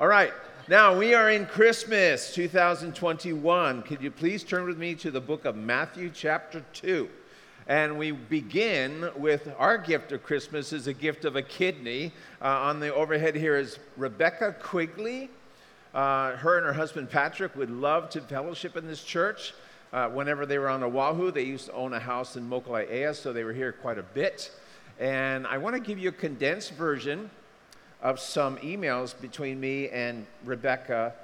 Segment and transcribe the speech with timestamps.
[0.00, 0.32] All right.
[0.68, 3.82] Now we are in Christmas 2021.
[3.82, 7.08] Could you please turn with me to the book of Matthew, chapter 2?
[7.66, 12.12] And we begin with our gift of Christmas is a gift of a kidney.
[12.40, 15.30] Uh, on the overhead here is Rebecca Quigley.
[15.92, 19.52] Uh, her and her husband Patrick would love to fellowship in this church.
[19.92, 23.32] Uh, whenever they were on Oahu, they used to own a house in Mokuleia, so
[23.32, 24.52] they were here quite a bit.
[25.00, 27.30] And I want to give you a condensed version
[28.02, 31.14] of some emails between me and Rebecca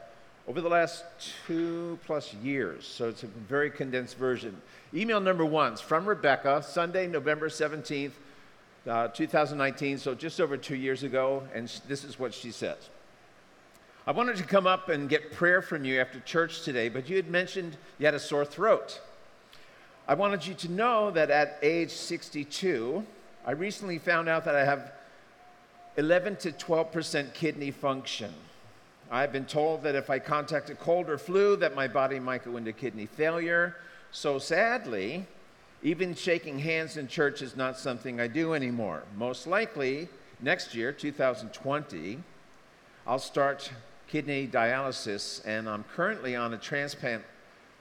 [0.47, 1.05] over the last
[1.46, 2.87] two plus years.
[2.87, 4.61] So it's a very condensed version.
[4.93, 8.13] Email number one is from Rebecca, Sunday, November 17th,
[8.87, 11.43] uh, 2019, so just over two years ago.
[11.55, 12.91] And this is what she says
[14.07, 17.17] I wanted to come up and get prayer from you after church today, but you
[17.17, 19.01] had mentioned you had a sore throat.
[20.07, 23.03] I wanted you to know that at age 62,
[23.46, 24.93] I recently found out that I have
[25.96, 28.32] 11 to 12% kidney function.
[29.11, 32.44] I've been told that if I contact a cold or flu, that my body might
[32.44, 33.77] go into kidney failure.
[34.11, 35.27] So sadly,
[35.83, 39.05] even shaking hands in church is not something I do anymore.
[39.17, 40.09] Most likely,
[40.41, 42.19] next year, 2020,
[43.06, 43.70] I'll start
[44.08, 47.23] kidney dialysis, and I'm currently on a transplant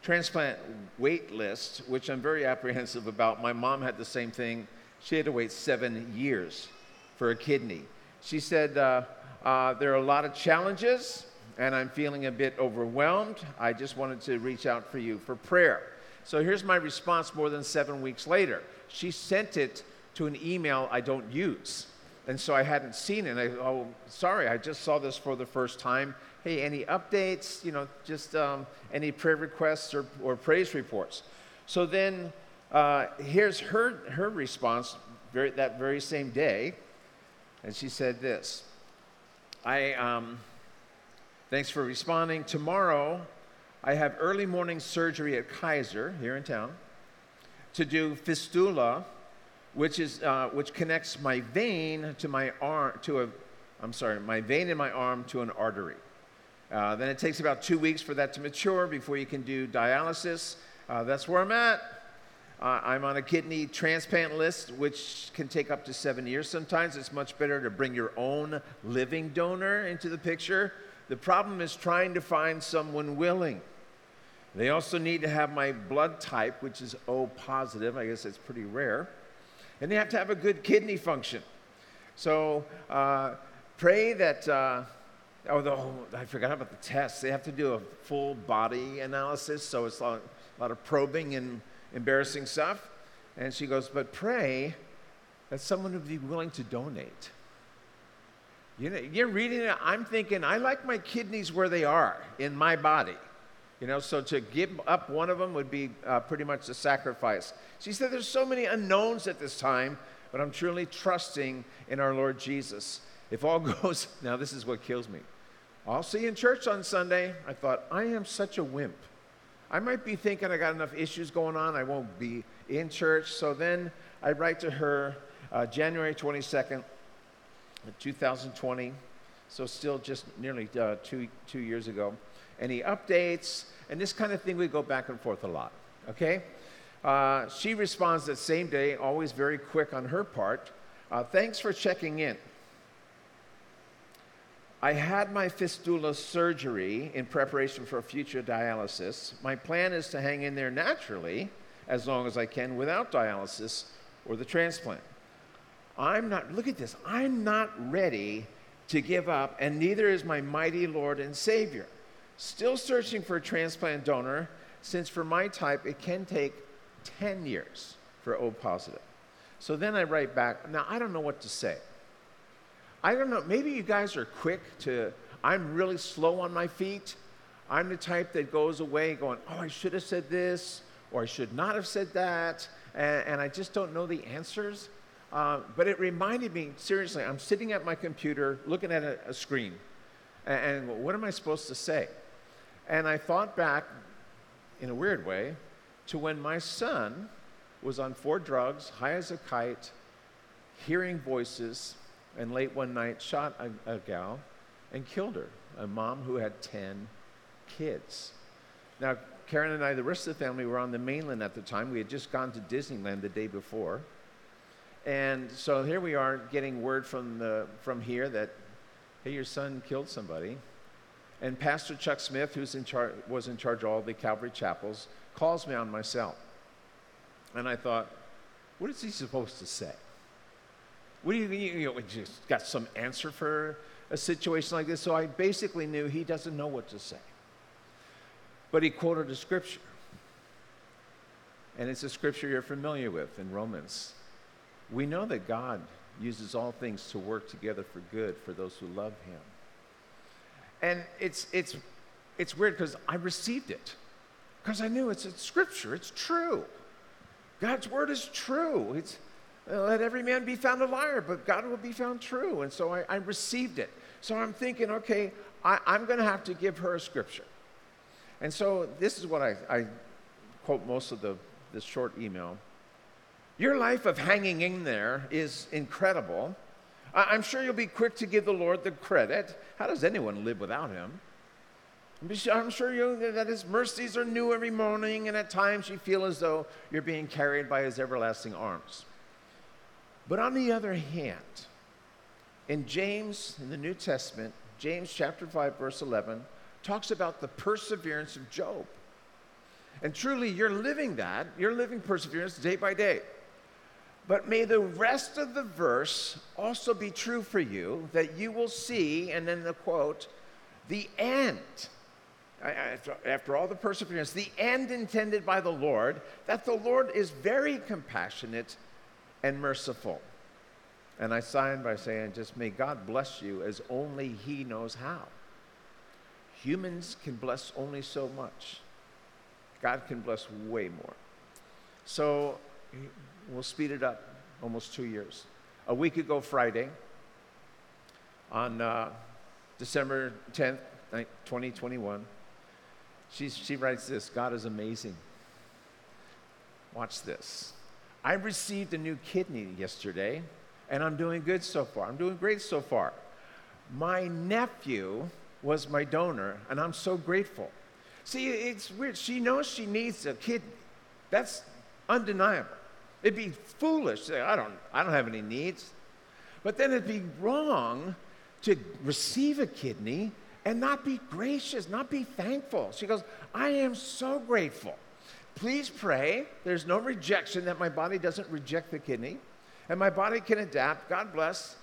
[0.01, 0.59] transplant
[0.99, 3.41] wait list, which I'm very apprehensive about.
[3.41, 4.67] My mom had the same thing.
[5.01, 6.67] She had to wait seven years
[7.17, 7.83] for a kidney.
[8.23, 9.03] She said, uh,
[9.43, 11.25] uh, There are a lot of challenges,
[11.57, 13.37] and I'm feeling a bit overwhelmed.
[13.59, 15.83] I just wanted to reach out for you for prayer.
[16.23, 18.63] So here's my response more than seven weeks later.
[18.87, 19.83] She sent it
[20.15, 21.87] to an email I don't use.
[22.27, 23.37] And so I hadn't seen it.
[23.37, 26.15] I, oh, sorry, I just saw this for the first time.
[26.45, 27.65] Hey, any updates?
[27.65, 31.23] You know, just um, any prayer requests or, or praise reports.
[31.65, 32.31] So then
[32.71, 34.95] uh, here's her, her response
[35.33, 36.75] very, that very same day.
[37.63, 38.63] And she said this
[39.65, 40.39] I, um,
[41.49, 42.43] thanks for responding.
[42.43, 43.21] Tomorrow,
[43.83, 46.73] I have early morning surgery at Kaiser here in town
[47.73, 49.05] to do fistula,
[49.73, 53.29] which, is, uh, which connects my vein to my arm, to a,
[53.81, 55.95] I'm sorry, my vein in my arm to an artery.
[56.71, 59.67] Uh, then it takes about two weeks for that to mature before you can do
[59.67, 60.55] dialysis.
[60.89, 62.02] Uh, that's where I'm at.
[62.63, 66.95] Uh, I'm on a kidney transplant list, which can take up to seven years sometimes.
[66.95, 70.71] It's much better to bring your own living donor into the picture.
[71.09, 73.59] The problem is trying to find someone willing.
[74.55, 77.97] They also need to have my blood type, which is O positive.
[77.97, 79.09] I guess it's pretty rare.
[79.81, 81.43] And they have to have a good kidney function.
[82.15, 83.31] So uh,
[83.75, 84.47] pray that.
[84.47, 84.83] Uh,
[85.49, 87.19] oh, I forgot about the tests.
[87.19, 90.21] They have to do a full body analysis, so it's a
[90.61, 91.59] lot of probing and
[91.93, 92.89] embarrassing stuff.
[93.37, 94.75] And she goes, But pray
[95.49, 97.29] that someone would be willing to donate.
[98.79, 102.55] You know, you're reading it, I'm thinking, I like my kidneys where they are in
[102.55, 103.15] my body.
[103.79, 106.73] You know, so to give up one of them would be uh, pretty much a
[106.73, 107.53] sacrifice.
[107.79, 109.97] She said, There's so many unknowns at this time,
[110.31, 113.01] but I'm truly trusting in our Lord Jesus.
[113.29, 115.19] If all goes, now this is what kills me.
[115.85, 117.35] I'll see you in church on Sunday.
[117.47, 118.95] I thought, I am such a wimp.
[119.71, 123.33] I might be thinking I got enough issues going on, I won't be in church.
[123.33, 123.91] So then
[124.21, 125.15] I write to her
[125.51, 126.83] uh, January 22nd,
[127.99, 128.93] 2020.
[129.49, 132.13] So still just nearly uh, two, two years ago.
[132.59, 133.65] Any updates?
[133.89, 135.71] And this kind of thing, we go back and forth a lot,
[136.09, 136.43] okay?
[137.03, 140.71] Uh, she responds that same day, always very quick on her part.
[141.11, 142.37] Uh, thanks for checking in.
[144.83, 149.31] I had my fistula surgery in preparation for future dialysis.
[149.41, 151.49] My plan is to hang in there naturally
[151.87, 153.85] as long as I can without dialysis
[154.25, 154.99] or the transplant.
[155.97, 158.45] I'm not, look at this, I'm not ready
[158.89, 161.87] to give up, and neither is my mighty Lord and Savior.
[162.35, 164.49] Still searching for a transplant donor,
[164.81, 166.53] since for my type it can take
[167.19, 168.99] 10 years for O positive.
[169.59, 171.77] So then I write back, now I don't know what to say.
[173.03, 175.11] I don't know, maybe you guys are quick to,
[175.43, 177.15] I'm really slow on my feet.
[177.69, 181.25] I'm the type that goes away going, oh, I should have said this, or I
[181.25, 184.89] should not have said that, and, and I just don't know the answers.
[185.33, 189.33] Uh, but it reminded me, seriously, I'm sitting at my computer looking at a, a
[189.33, 189.73] screen,
[190.45, 192.07] and, and what am I supposed to say?
[192.87, 193.85] And I thought back,
[194.81, 195.55] in a weird way,
[196.07, 197.29] to when my son
[197.81, 199.91] was on four drugs, high as a kite,
[200.85, 201.95] hearing voices,
[202.37, 204.39] and late one night shot a, a gal
[204.91, 205.47] and killed her,
[205.77, 207.07] a mom who had 10
[207.77, 208.31] kids.
[208.99, 211.61] Now, Karen and I, the rest of the family, were on the mainland at the
[211.61, 211.91] time.
[211.91, 214.01] We had just gone to Disneyland the day before.
[215.05, 218.51] And so here we are getting word from, the, from here that,
[219.23, 220.57] hey, your son killed somebody.
[221.41, 222.85] And Pastor Chuck Smith, who in
[223.27, 226.35] was in charge of all the Calvary chapels, calls me on my cell.
[227.53, 228.07] And I thought,
[228.79, 229.93] what is he supposed to say?
[231.23, 233.77] What do you, you just got some answer for
[234.11, 234.99] a situation like this?
[235.01, 237.17] So I basically knew he doesn't know what to say.
[238.71, 239.79] But he quoted a scripture.
[241.77, 244.13] And it's a scripture you're familiar with in Romans.
[244.91, 245.81] We know that God
[246.21, 249.39] uses all things to work together for good for those who love him.
[250.81, 251.75] And it's, it's,
[252.37, 253.95] it's weird because I received it
[254.61, 256.63] because I knew it's, it's scripture, it's true.
[257.59, 258.93] God's word is true.
[258.93, 259.17] It's,
[259.71, 262.61] Uh, let every man be found a liar, but God will be found true.
[262.63, 263.89] And so I, I received it.
[264.21, 265.31] So I'm thinking, okay,
[265.63, 267.45] I, am going to have to give her a scripture.
[268.41, 269.85] And so this is what I, I
[270.65, 271.37] quote most of the,
[271.73, 272.57] this short email.
[273.57, 276.55] Your life of hanging in there is incredible.
[277.13, 279.57] I'm sure you'll be quick to give the Lord the credit.
[279.77, 281.19] How does anyone live without Him?
[282.51, 286.25] I'm sure you that His mercies are new every morning, and at times you feel
[286.25, 289.05] as though you're being carried by His everlasting arms.
[290.27, 291.37] But on the other hand,
[292.69, 296.43] in James, in the New Testament, James chapter 5, verse 11,
[296.81, 298.85] talks about the perseverance of Job.
[300.01, 301.47] And truly, you're living that.
[301.57, 303.21] You're living perseverance day by day.
[304.27, 308.69] But may the rest of the verse also be true for you that you will
[308.69, 310.27] see, and then the quote,
[310.87, 311.59] the end.
[313.25, 317.79] After all the perseverance, the end intended by the Lord, that the Lord is very
[317.79, 318.77] compassionate
[319.43, 320.21] and merciful.
[321.19, 325.21] And I sign by saying, just may God bless you as only He knows how.
[326.63, 328.79] Humans can bless only so much,
[329.81, 331.13] God can bless way more.
[332.05, 332.57] So
[333.49, 334.21] we'll speed it up
[334.61, 335.43] almost two years.
[335.87, 336.87] A week ago, Friday,
[338.51, 339.09] on uh,
[339.77, 340.77] December 10th,
[341.11, 342.25] 2021,
[343.31, 345.15] she, she writes this God is amazing.
[346.93, 347.72] Watch this.
[348.23, 350.41] I received a new kidney yesterday,
[350.89, 352.07] and I'm doing good so far.
[352.07, 353.13] I'm doing great so far.
[353.95, 355.27] My nephew
[355.61, 357.69] was my donor, and I'm so grateful.
[358.23, 359.17] See, it's weird.
[359.17, 360.71] She knows she needs a kidney.
[361.29, 361.63] That's
[362.07, 362.69] undeniable.
[363.23, 365.91] It'd be foolish to say, I don't, I don't have any needs.
[366.63, 368.15] But then it'd be wrong
[368.63, 370.31] to receive a kidney
[370.65, 372.91] and not be gracious, not be thankful.
[372.93, 373.23] She goes,
[373.53, 374.95] I am so grateful.
[375.55, 376.45] Please pray.
[376.63, 379.37] There's no rejection, that my body doesn't reject the kidney,
[379.89, 381.09] and my body can adapt.
[381.09, 381.75] God bless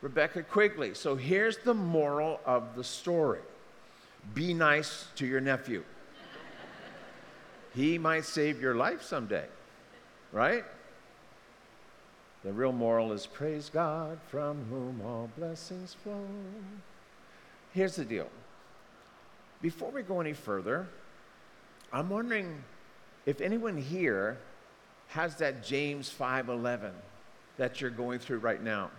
[0.00, 0.94] Rebecca Quigley.
[0.94, 3.40] So here's the moral of the story
[4.34, 5.82] be nice to your nephew.
[7.74, 9.46] he might save your life someday,
[10.32, 10.64] right?
[12.44, 16.24] The real moral is praise God from whom all blessings flow.
[17.72, 18.28] Here's the deal.
[19.60, 20.88] Before we go any further,
[21.92, 22.62] I'm wondering
[23.26, 24.38] if anyone here
[25.08, 26.92] has that James 5:11
[27.56, 28.90] that you're going through right now.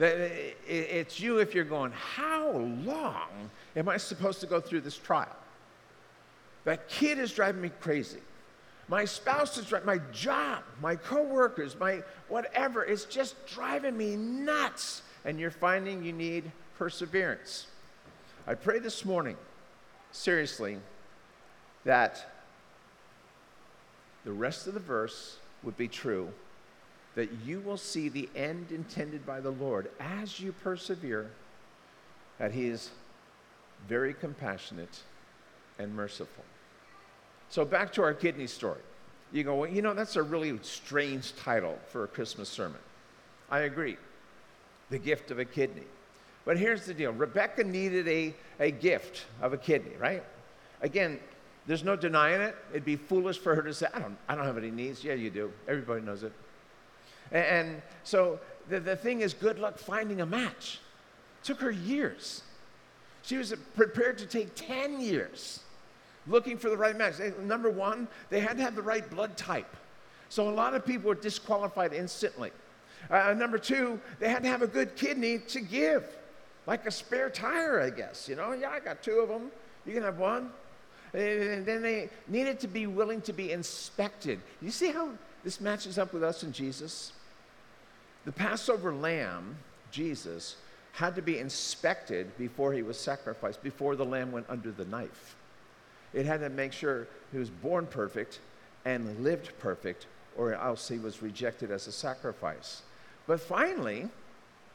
[0.00, 5.34] It's you if you're going, how long am I supposed to go through this trial?
[6.64, 8.20] That kid is driving me crazy.
[8.88, 15.02] My spouse is driving, my job, my coworkers, my whatever, is just driving me nuts.
[15.24, 17.66] And you're finding you need perseverance.
[18.46, 19.36] I pray this morning,
[20.12, 20.78] seriously,
[21.84, 22.37] that
[24.28, 26.28] the rest of the verse would be true
[27.14, 31.30] that you will see the end intended by the Lord as you persevere,
[32.36, 32.90] that He is
[33.88, 35.00] very compassionate
[35.78, 36.44] and merciful.
[37.48, 38.82] So, back to our kidney story.
[39.32, 42.80] You go, well, you know, that's a really strange title for a Christmas sermon.
[43.50, 43.96] I agree.
[44.90, 45.86] The gift of a kidney.
[46.44, 50.22] But here's the deal Rebecca needed a, a gift of a kidney, right?
[50.82, 51.18] Again,
[51.68, 52.56] there's no denying it.
[52.70, 55.04] It'd be foolish for her to say, I don't, I don't have any needs.
[55.04, 55.52] Yeah, you do.
[55.68, 56.32] Everybody knows it.
[57.30, 60.80] And, and so the, the thing is, good luck finding a match.
[61.42, 62.42] It took her years.
[63.20, 65.60] She was prepared to take 10 years
[66.26, 67.16] looking for the right match.
[67.42, 69.76] Number one, they had to have the right blood type.
[70.30, 72.50] So a lot of people were disqualified instantly.
[73.10, 76.16] Uh, number two, they had to have a good kidney to give,
[76.66, 78.26] like a spare tire, I guess.
[78.26, 79.50] You know, yeah, I got two of them.
[79.84, 80.50] You can have one.
[81.18, 84.40] And then they needed to be willing to be inspected.
[84.62, 85.10] You see how
[85.42, 87.12] this matches up with us and Jesus?
[88.24, 89.56] The Passover lamb,
[89.90, 90.56] Jesus,
[90.92, 95.34] had to be inspected before he was sacrificed, before the lamb went under the knife.
[96.12, 98.38] It had to make sure he was born perfect
[98.84, 100.06] and lived perfect,
[100.36, 102.82] or else he was rejected as a sacrifice.
[103.26, 104.08] But finally,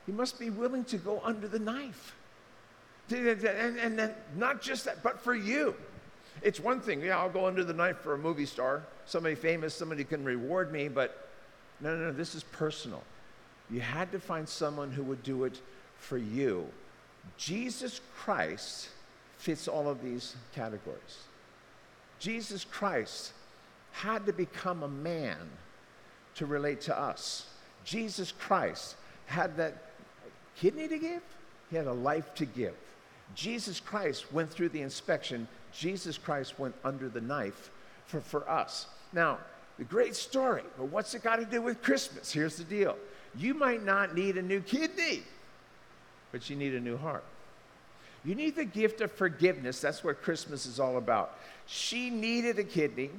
[0.05, 2.15] he must be willing to go under the knife.
[3.09, 5.73] And, and, and not just that, but for you.
[6.43, 9.73] It's one thing, yeah, I'll go under the knife for a movie star, somebody famous,
[9.73, 11.29] somebody can reward me, but
[11.79, 13.01] no, no, no, this is personal.
[13.69, 15.61] You had to find someone who would do it
[15.97, 16.67] for you.
[17.37, 18.89] Jesus Christ
[19.37, 21.23] fits all of these categories.
[22.19, 23.33] Jesus Christ
[23.91, 25.37] had to become a man
[26.35, 27.47] to relate to us.
[27.85, 28.95] Jesus Christ
[29.27, 29.91] had that
[30.55, 31.21] kidney to give,
[31.69, 32.75] he had a life to give.
[33.35, 37.69] Jesus Christ went through the inspection, Jesus Christ went under the knife
[38.05, 38.87] for, for us.
[39.11, 39.39] Now,
[39.77, 42.31] the great story, but what's it got to do with Christmas?
[42.31, 42.95] Here's the deal
[43.35, 45.23] you might not need a new kidney,
[46.31, 47.23] but you need a new heart.
[48.25, 49.81] You need the gift of forgiveness.
[49.81, 51.37] That's what Christmas is all about.
[51.65, 53.09] She needed a kidney.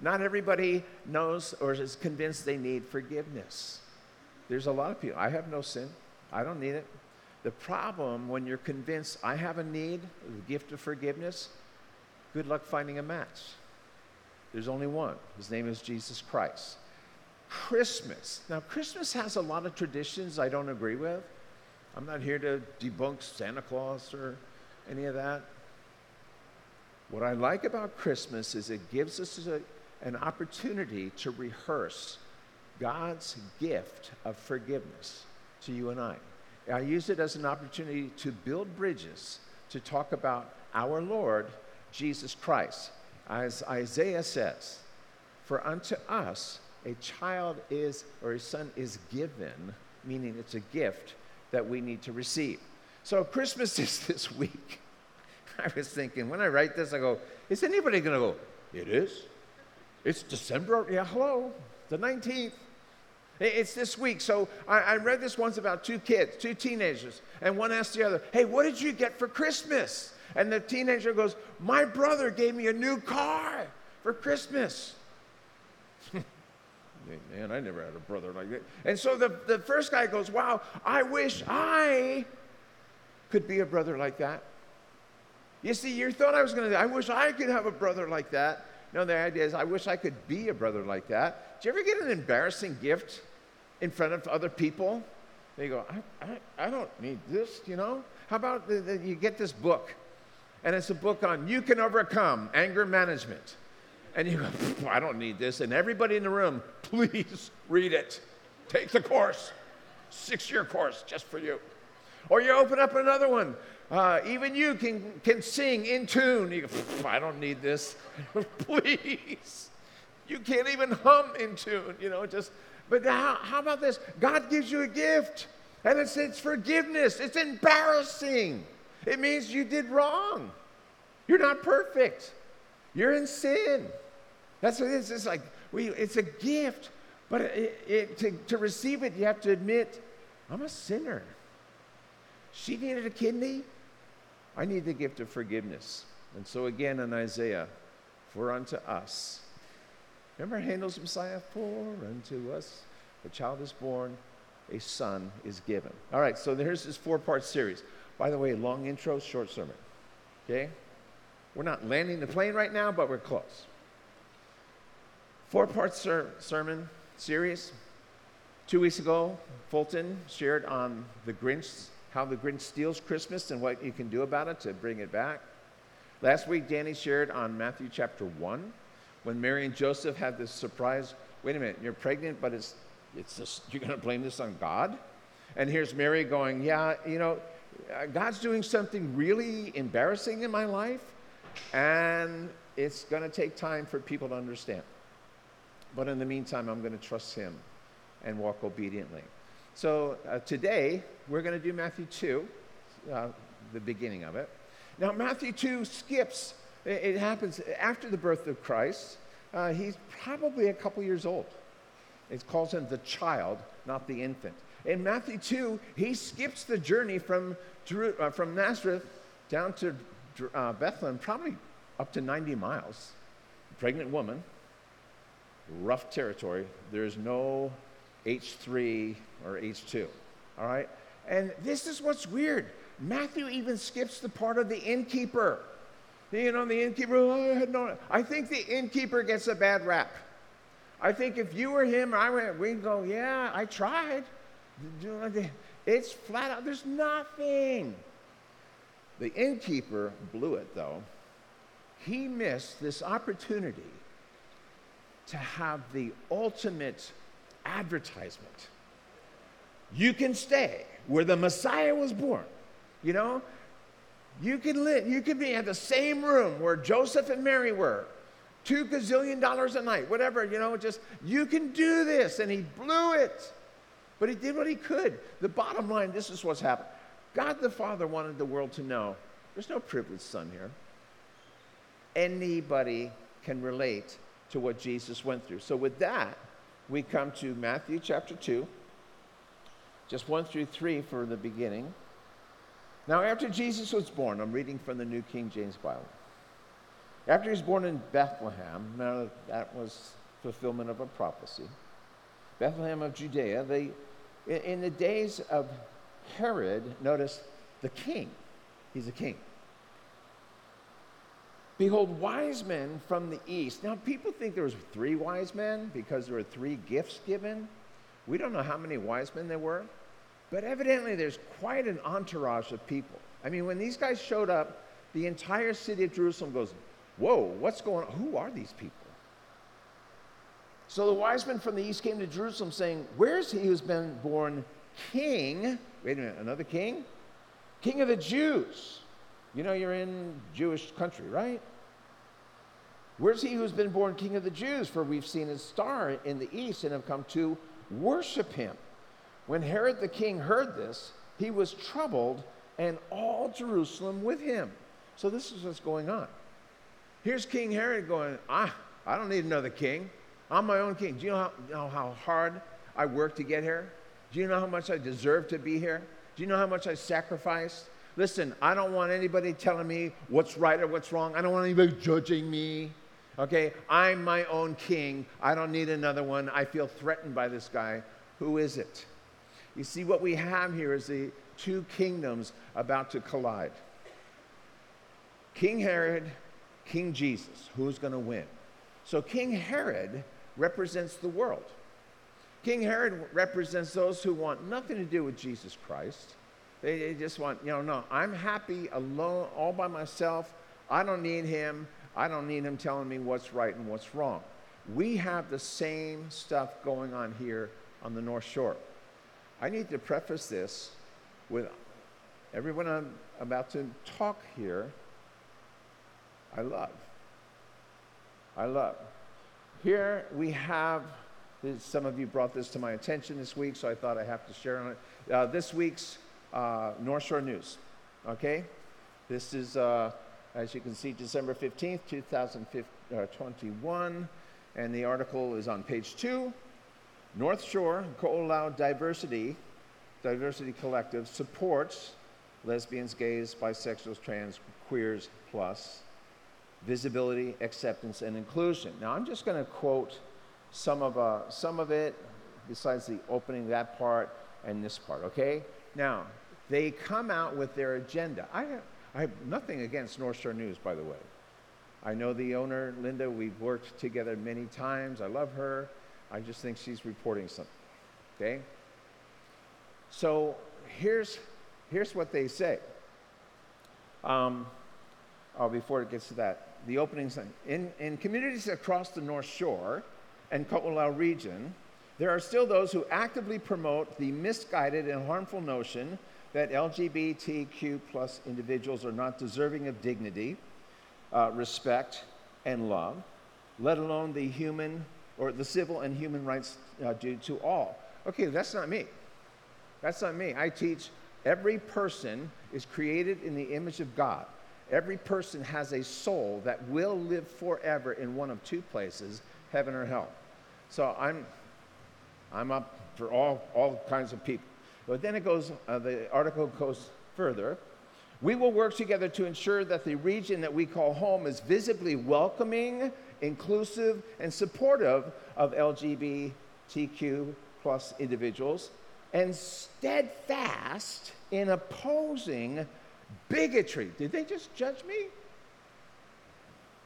[0.00, 3.80] Not everybody knows or is convinced they need forgiveness.
[4.48, 5.18] There's a lot of people.
[5.18, 5.88] I have no sin.
[6.32, 6.86] I don't need it.
[7.42, 11.48] The problem when you're convinced I have a need, the gift of forgiveness,
[12.32, 13.42] good luck finding a match.
[14.52, 15.16] There's only one.
[15.36, 16.76] His name is Jesus Christ.
[17.48, 18.40] Christmas.
[18.48, 21.22] Now, Christmas has a lot of traditions I don't agree with.
[21.96, 24.36] I'm not here to debunk Santa Claus or
[24.90, 25.42] any of that.
[27.10, 29.60] What I like about Christmas is it gives us a,
[30.02, 32.18] an opportunity to rehearse
[32.78, 35.24] God's gift of forgiveness
[35.62, 36.16] to you and I.
[36.72, 41.46] I use it as an opportunity to build bridges to talk about our Lord
[41.92, 42.90] Jesus Christ.
[43.28, 44.78] As Isaiah says,
[45.44, 51.14] For unto us a child is, or a son is given, meaning it's a gift
[51.50, 52.60] that we need to receive.
[53.02, 54.80] So Christmas is this week.
[55.58, 57.18] I was thinking, when I write this, I go,
[57.50, 58.36] is anybody going to go,
[58.72, 59.24] it is?
[60.04, 60.86] It's December?
[60.90, 61.52] Yeah, hello,
[61.88, 62.52] the 19th.
[63.40, 64.20] It's this week.
[64.20, 68.02] So I, I, read this once about two kids, two teenagers, and one asked the
[68.02, 70.12] other, Hey, what did you get for Christmas?
[70.34, 73.66] And the teenager goes, My brother gave me a new car
[74.02, 74.94] for Christmas.
[76.12, 78.62] Man, I never had a brother like that.
[78.84, 82.24] And so the, the first guy goes, Wow, I wish I
[83.30, 84.42] could be a brother like that.
[85.62, 88.08] You see, you thought I was going to, I wish I could have a brother
[88.08, 88.64] like that.
[88.94, 91.60] No, the idea is, I wish I could be a brother like that.
[91.60, 93.20] Did you ever get an embarrassing gift
[93.80, 95.02] in front of other people?
[95.56, 98.04] They go, I, I, I don't need this, you know?
[98.28, 99.94] How about the, the, you get this book,
[100.64, 103.56] and it's a book on you can overcome anger management.
[104.16, 105.60] And you go, I don't need this.
[105.60, 108.20] And everybody in the room, please read it.
[108.68, 109.52] Take the course,
[110.10, 111.60] six year course just for you.
[112.28, 113.54] Or you open up another one.
[113.90, 116.52] Uh, even you can, can sing in tune.
[116.52, 117.96] You go, I don't need this.
[118.58, 119.70] please.
[120.28, 122.50] You can't even hum in tune, you know, just,
[122.90, 123.98] but how, how about this?
[124.20, 125.46] God gives you a gift,
[125.84, 127.18] and it's, it's forgiveness.
[127.18, 128.62] It's embarrassing.
[129.08, 130.50] It means you did wrong.
[131.26, 132.32] You're not perfect.
[132.94, 133.86] You're in sin.
[134.60, 135.10] That's what it is.
[135.10, 136.90] It's like, we, it's a gift,
[137.30, 140.02] but it, it, to, to receive it, you have to admit,
[140.50, 141.22] I'm a sinner.
[142.52, 143.62] She needed a kidney.
[144.56, 146.04] I need the gift of forgiveness.
[146.36, 147.68] And so again in Isaiah,
[148.30, 149.40] for unto us.
[150.36, 151.40] Remember Handel's Messiah?
[151.52, 152.82] For unto us
[153.24, 154.16] a child is born,
[154.72, 155.92] a son is given.
[156.12, 157.82] All right, so here's this four part series.
[158.18, 159.74] By the way, long intro, short sermon.
[160.44, 160.68] Okay?
[161.54, 163.66] We're not landing the plane right now, but we're close.
[165.48, 167.72] Four part ser- sermon series.
[168.66, 169.38] Two weeks ago,
[169.70, 174.22] Fulton shared on the Grinch, how the Grinch steals Christmas and what you can do
[174.22, 175.40] about it to bring it back.
[176.20, 178.72] Last week, Danny shared on Matthew chapter 1
[179.22, 182.74] when Mary and Joseph had this surprise wait a minute, you're pregnant, but it's,
[183.16, 184.98] it's just, you're going to blame this on God?
[185.56, 187.38] And here's Mary going, yeah, you know,
[188.12, 191.02] God's doing something really embarrassing in my life,
[191.72, 194.82] and it's going to take time for people to understand.
[195.96, 197.54] But in the meantime, I'm going to trust Him
[198.24, 199.22] and walk obediently.
[199.74, 202.48] So uh, today, we're going to do Matthew 2,
[203.12, 203.28] uh,
[203.72, 204.48] the beginning of it.
[204.98, 206.54] Now, Matthew 2 skips,
[206.84, 209.18] it, it happens after the birth of Christ.
[209.54, 211.46] Uh, he's probably a couple years old.
[212.30, 214.54] It calls him the child, not the infant.
[214.84, 217.56] In Matthew 2, he skips the journey from,
[218.20, 219.04] uh, from Nazareth
[219.48, 219.94] down to
[220.54, 221.56] uh, Bethlehem, probably
[221.98, 223.12] up to 90 miles.
[223.78, 224.42] Pregnant woman,
[225.82, 226.66] rough territory.
[226.90, 227.70] There's no
[228.26, 230.06] H3 or H2.
[230.58, 230.88] All right?
[231.28, 232.66] And this is what's weird.
[232.98, 235.60] Matthew even skips the part of the innkeeper.
[236.32, 237.96] You know, the innkeeper, oh, I had no.
[238.10, 240.12] I think the innkeeper gets a bad rap.
[241.00, 244.24] I think if you were him, I went, we'd go, yeah, I tried.
[245.86, 247.94] It's flat out, there's nothing.
[249.18, 251.02] The innkeeper blew it, though.
[252.04, 253.82] He missed this opportunity
[255.28, 257.12] to have the ultimate
[257.66, 258.68] advertisement.
[259.94, 262.44] You can stay where the Messiah was born.
[263.02, 263.42] You know,
[264.42, 268.04] you can live, you can be at the same room where Joseph and Mary were.
[268.64, 272.38] Two gazillion dollars a night, whatever, you know, just you can do this.
[272.38, 273.52] And he blew it.
[274.18, 275.18] But he did what he could.
[275.40, 276.88] The bottom line this is what's happened.
[277.34, 279.16] God the Father wanted the world to know
[279.54, 280.70] there's no privileged son here.
[282.14, 283.10] Anybody
[283.42, 284.18] can relate
[284.50, 285.60] to what Jesus went through.
[285.60, 286.38] So, with that,
[286.88, 288.66] we come to Matthew chapter 2,
[290.08, 291.92] just 1 through 3 for the beginning.
[293.06, 296.06] Now, after Jesus was born, I'm reading from the New King James Bible.
[297.26, 301.64] After he was born in Bethlehem, now that was fulfillment of a prophecy,
[302.58, 303.90] Bethlehem of Judea, they,
[304.48, 305.68] in the days of
[306.36, 307.42] Herod, notice
[307.82, 308.30] the king,
[308.94, 309.36] he's a king.
[311.76, 313.84] Behold, wise men from the east.
[313.84, 317.68] Now, people think there was three wise men because there were three gifts given.
[318.26, 319.84] We don't know how many wise men there were.
[320.50, 323.18] But evidently, there's quite an entourage of people.
[323.44, 326.74] I mean, when these guys showed up, the entire city of Jerusalem goes,
[327.16, 328.12] Whoa, what's going on?
[328.12, 328.97] Who are these people?
[330.88, 334.18] So the wise men from the east came to Jerusalem saying, Where's he who's been
[334.22, 334.64] born
[335.12, 335.78] king?
[336.02, 337.04] Wait a minute, another king?
[337.82, 339.00] King of the Jews.
[339.54, 341.60] You know, you're in Jewish country, right?
[343.18, 344.88] Where's he who's been born king of the Jews?
[344.88, 347.58] For we've seen his star in the east and have come to
[347.90, 348.76] worship him.
[349.46, 352.42] When Herod the king heard this, he was troubled,
[352.78, 354.70] and all Jerusalem with him.
[355.16, 356.28] So this is what's going on.
[357.24, 358.74] Here's King Herod going, ah,
[359.06, 360.10] I don't need another king.
[360.50, 361.18] I'm my own king.
[361.18, 362.60] Do you know how, you know how hard
[362.96, 363.92] I worked to get here?
[364.32, 366.02] Do you know how much I deserve to be here?
[366.36, 367.86] Do you know how much I sacrificed?
[368.16, 371.34] Listen, I don't want anybody telling me what's right or what's wrong.
[371.36, 372.90] I don't want anybody judging me.
[373.38, 375.24] Okay, I'm my own king.
[375.40, 376.48] I don't need another one.
[376.48, 378.02] I feel threatened by this guy.
[378.40, 379.06] Who is it?
[379.76, 383.72] You see, what we have here is the two kingdoms about to collide
[385.54, 386.30] King Herod,
[386.84, 387.70] King Jesus.
[387.76, 388.44] Who's going to win?
[389.04, 390.22] So, King Herod
[390.58, 391.64] represents the world.
[392.64, 396.34] King Herod represents those who want nothing to do with Jesus Christ.
[396.82, 400.52] They, they just want, you know, no, I'm happy alone, all by myself.
[400.90, 401.86] I don't need him.
[402.16, 404.42] I don't need him telling me what's right and what's wrong.
[404.94, 407.70] We have the same stuff going on here
[408.02, 408.76] on the North Shore.
[409.60, 410.90] I need to preface this
[411.50, 411.68] with
[412.54, 414.90] everyone I'm about to talk here,
[416.56, 416.90] I love.
[418.56, 418.96] I love.
[419.84, 421.04] Here we have,
[421.78, 424.44] some of you brought this to my attention this week, so I thought I have
[424.48, 424.98] to share on it.
[425.32, 426.18] Uh, this week's
[426.52, 427.78] uh, North Shore News,
[428.28, 428.64] okay?
[429.28, 430.10] This is, uh,
[430.56, 434.26] as you can see, December 15th, 2021, uh,
[434.74, 436.52] and the article is on page two.
[437.36, 439.54] North Shore Ko'olau Diversity,
[440.24, 442.16] Diversity Collective supports
[442.64, 446.00] lesbians, gays, bisexuals, trans, queers, plus
[446.86, 448.92] visibility, acceptance, and inclusion.
[449.00, 450.18] Now, I'm just going to quote
[450.70, 452.14] some of, uh, some of it,
[452.68, 455.62] besides the opening, that part, and this part, okay?
[455.94, 456.24] Now,
[456.70, 458.46] they come out with their agenda.
[458.52, 458.82] I have,
[459.14, 461.16] I have nothing against North Shore News, by the way.
[462.04, 463.28] I know the owner, Linda.
[463.28, 465.20] We've worked together many times.
[465.20, 465.88] I love her.
[466.30, 467.72] I just think she's reporting something.
[468.36, 468.60] Okay?
[470.10, 470.54] So
[470.98, 471.38] here's,
[471.90, 472.78] here's what they say.
[474.22, 474.66] Um,
[475.58, 477.48] oh, before it gets to that, the opening thing.
[477.66, 480.02] In, in communities across the North Shore
[480.50, 481.74] and Ko'olau region,
[482.18, 486.18] there are still those who actively promote the misguided and harmful notion
[486.52, 490.56] that LGBTQ plus individuals are not deserving of dignity,
[491.32, 492.24] uh, respect,
[492.64, 493.22] and love,
[493.78, 495.04] let alone the human
[495.36, 497.98] or the civil and human rights uh, due to all.
[498.26, 499.04] Okay, that's not me.
[500.00, 500.54] That's not me.
[500.56, 501.10] I teach
[501.44, 504.46] every person is created in the image of God.
[504.90, 509.94] Every person has a soul that will live forever in one of two places, heaven
[509.94, 510.28] or hell.
[510.90, 511.46] So I'm,
[512.52, 514.66] I'm up for all, all kinds of people.
[515.06, 517.76] But then it goes, uh, the article goes further.
[518.40, 522.16] We will work together to ensure that the region that we call home is visibly
[522.16, 528.90] welcoming inclusive, and supportive of LGBTQ plus individuals,
[529.32, 532.86] and steadfast in opposing
[533.48, 534.10] bigotry.
[534.18, 535.26] Did they just judge me?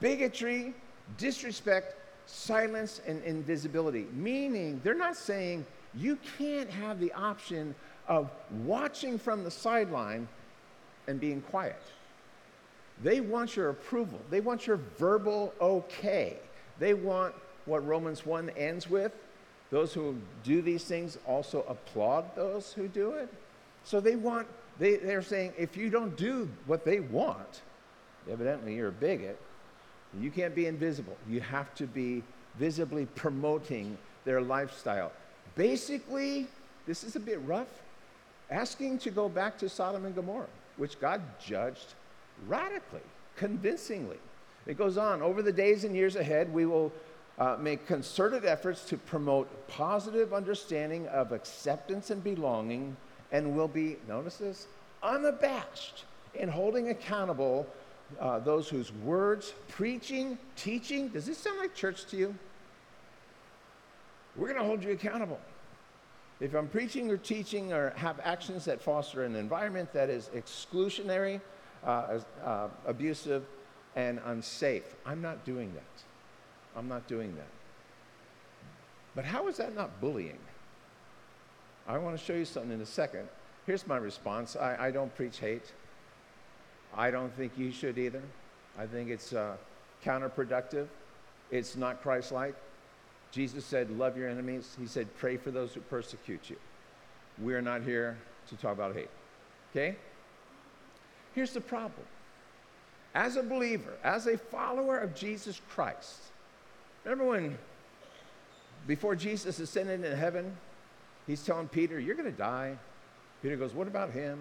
[0.01, 0.75] Bigotry,
[1.19, 1.95] disrespect,
[2.27, 4.07] silence, and invisibility.
[4.13, 7.75] Meaning, they're not saying you can't have the option
[8.09, 8.31] of
[8.65, 10.27] watching from the sideline
[11.07, 11.81] and being quiet.
[13.03, 14.21] They want your approval.
[14.31, 16.37] They want your verbal okay.
[16.79, 19.13] They want what Romans 1 ends with.
[19.71, 23.29] Those who do these things also applaud those who do it.
[23.85, 24.47] So they want,
[24.83, 27.63] they, they're saying if you don't do what they want,
[28.29, 29.39] evidently you're a bigot,
[30.21, 31.17] you can't be invisible.
[31.29, 32.25] You have to be
[32.59, 35.13] visibly promoting their lifestyle.
[35.55, 36.49] Basically,
[36.85, 37.69] this is a bit rough,
[38.51, 41.95] asking to go back to Sodom and Gomorrah, which God judged
[42.49, 44.19] radically, convincingly.
[44.67, 45.23] It goes on.
[45.23, 46.91] Over the days and years ahead, we will
[47.39, 52.97] uh, make concerted efforts to promote positive understanding of acceptance and belonging,
[53.33, 54.67] and will be, notice this,
[55.03, 57.67] unabashed in holding accountable
[58.21, 62.35] uh, those whose words, preaching, teaching, does this sound like church to you?
[64.37, 65.41] We're going to hold you accountable.
[66.41, 71.41] If I'm preaching or teaching or have actions that foster an environment that is exclusionary,
[71.85, 73.45] uh, uh, abusive,
[73.97, 76.03] and unsafe, I'm not doing that.
[76.77, 77.49] I'm not doing that.
[79.15, 80.39] But how is that not bullying?
[81.87, 83.29] I want to show you something in a second.
[83.67, 85.73] Here's my response I, I don't preach hate.
[86.95, 88.23] I don't think you should either.
[88.79, 89.57] I think it's uh,
[90.05, 90.87] counterproductive.
[91.51, 92.55] It's not Christ like.
[93.31, 94.77] Jesus said, Love your enemies.
[94.79, 96.57] He said, Pray for those who persecute you.
[97.39, 98.19] We're not here
[98.49, 99.11] to talk about hate.
[99.71, 99.97] Okay?
[101.35, 102.07] Here's the problem.
[103.15, 106.19] As a believer, as a follower of Jesus Christ,
[107.05, 107.59] remember when,
[108.87, 110.57] before Jesus ascended into heaven,
[111.27, 112.77] he's telling Peter, You're going to die.
[113.43, 114.39] Peter goes, What about him?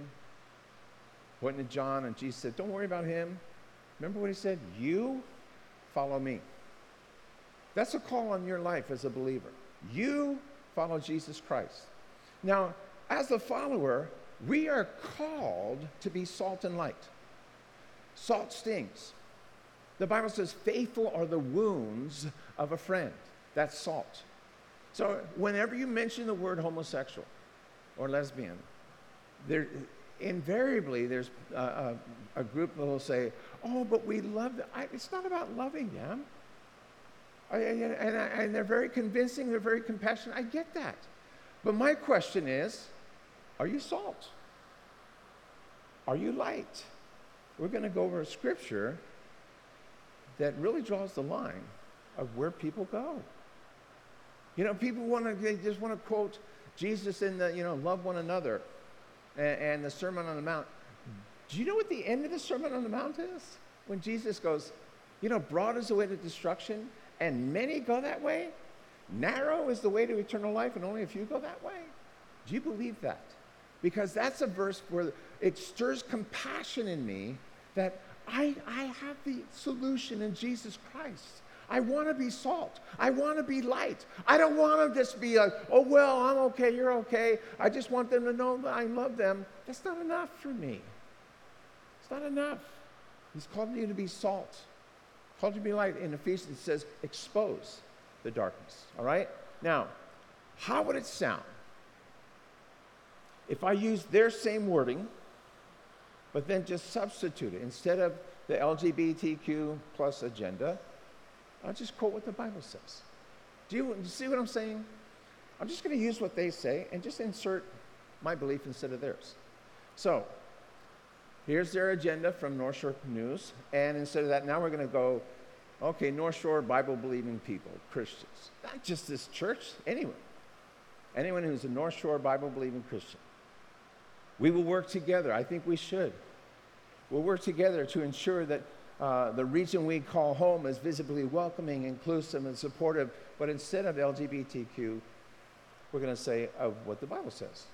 [1.40, 3.40] Pointing to John, and Jesus said, Don't worry about him.
[4.00, 4.60] Remember what he said?
[4.80, 5.22] You
[5.94, 6.40] follow me.
[7.74, 9.50] That's a call on your life as a believer.
[9.94, 10.38] You
[10.76, 11.84] follow Jesus Christ.
[12.44, 12.74] Now,
[13.10, 14.10] as a follower,
[14.48, 16.96] we are called to be salt and light.
[18.16, 19.14] Salt stings.
[20.00, 23.12] The Bible says, faithful are the wounds of a friend.
[23.54, 24.24] That's salt.
[24.94, 27.26] So, whenever you mention the word homosexual
[27.98, 28.58] or lesbian,
[29.48, 29.68] there,
[30.20, 31.98] invariably there's a, a,
[32.36, 33.32] a group that will say,
[33.64, 34.68] Oh, but we love them.
[34.76, 36.26] I, it's not about loving them.
[37.52, 40.38] I, and, and, and they're very convincing, they're very compassionate.
[40.38, 40.98] I get that.
[41.64, 42.88] But my question is
[43.60, 44.30] are you salt?
[46.08, 46.84] Are you light?
[47.60, 48.98] We're going to go over a scripture
[50.40, 51.64] that really draws the line
[52.18, 53.22] of where people go.
[54.56, 56.40] You know, people want to, they just want to quote
[56.76, 58.62] Jesus in the, you know, love one another
[59.38, 60.68] and, and the Sermon on the Mount.
[61.50, 63.58] Do you know what the end of the Sermon on the Mount is?
[63.88, 64.72] When Jesus goes,
[65.22, 68.50] you know, broad is the way to destruction, and many go that way.
[69.10, 71.82] Narrow is the way to eternal life, and only a few go that way.
[72.48, 73.24] Do you believe that?
[73.82, 75.12] Because that's a verse where
[75.42, 77.38] it stirs compassion in me
[77.76, 81.42] that I, I have the solution in Jesus Christ.
[81.72, 82.82] I want to be salt.
[83.00, 84.06] I want to be light.
[84.28, 87.40] I don't want to just be like, oh, well, I'm okay, you're okay.
[87.58, 89.46] I just want them to know that I love them.
[89.66, 90.82] That's not enough for me.
[92.02, 92.60] It's not enough.
[93.34, 94.58] He's called you to be salt.
[95.40, 95.96] Called you to be light.
[95.96, 97.80] In Ephesians, it says, expose
[98.24, 98.84] the darkness.
[99.00, 99.30] All right?
[99.62, 99.88] Now,
[100.58, 101.42] how would it sound
[103.48, 105.08] if I use their same wording,
[106.34, 107.62] but then just substitute it?
[107.62, 108.14] Instead of
[108.48, 110.78] the LGBTQ plus agenda,
[111.66, 113.02] I'll just quote what the Bible says.
[113.70, 114.84] Do you, see what I'm saying?
[115.60, 117.64] I'm just going to use what they say and just insert
[118.22, 119.36] my belief instead of theirs.
[119.96, 120.26] So,
[121.46, 123.54] here's their agenda from North Shore News.
[123.72, 125.22] And instead of that, now we're going to go,
[125.82, 128.52] okay, North Shore Bible believing people, Christians.
[128.64, 130.16] Not just this church, anyone.
[131.16, 133.20] Anyone who's a North Shore Bible believing Christian.
[134.40, 135.32] We will work together.
[135.32, 136.14] I think we should.
[137.10, 138.64] We'll work together to ensure that
[139.02, 143.10] uh, the region we call home is visibly welcoming, inclusive, and supportive.
[143.40, 145.02] But instead of LGBTQ,
[145.92, 147.66] we're going to say of what the Bible says.